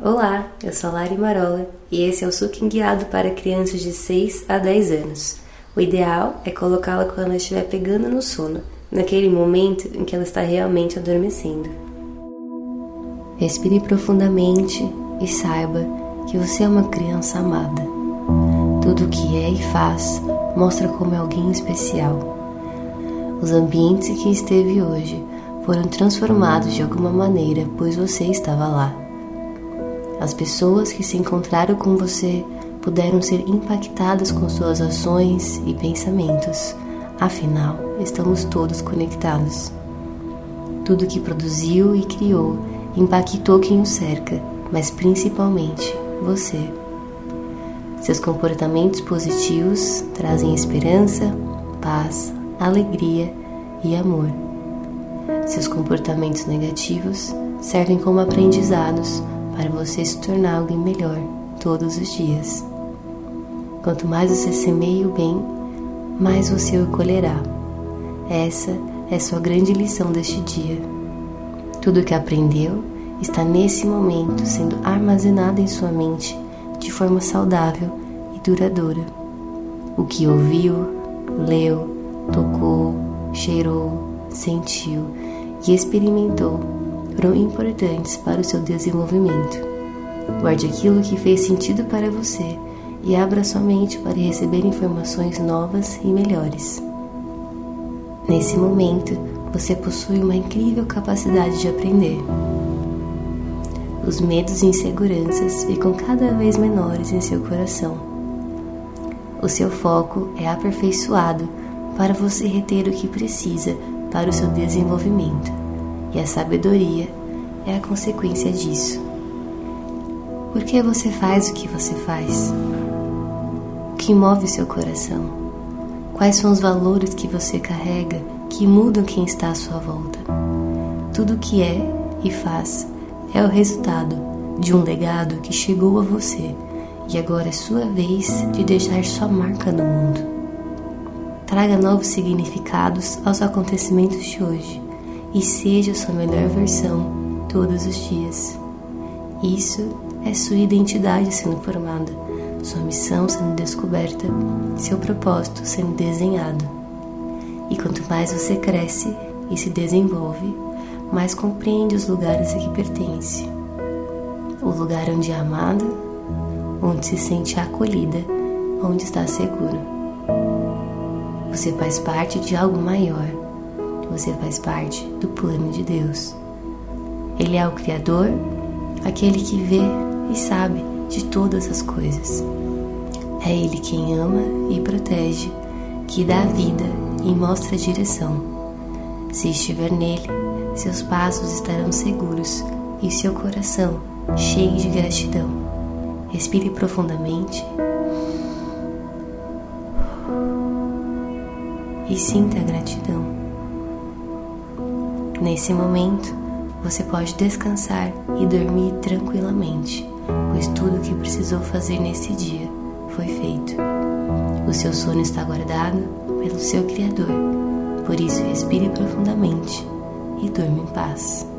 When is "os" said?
23.40-23.52, 61.96-62.12, 104.04-104.20, 126.52-126.60, 147.86-147.96, 161.96-162.06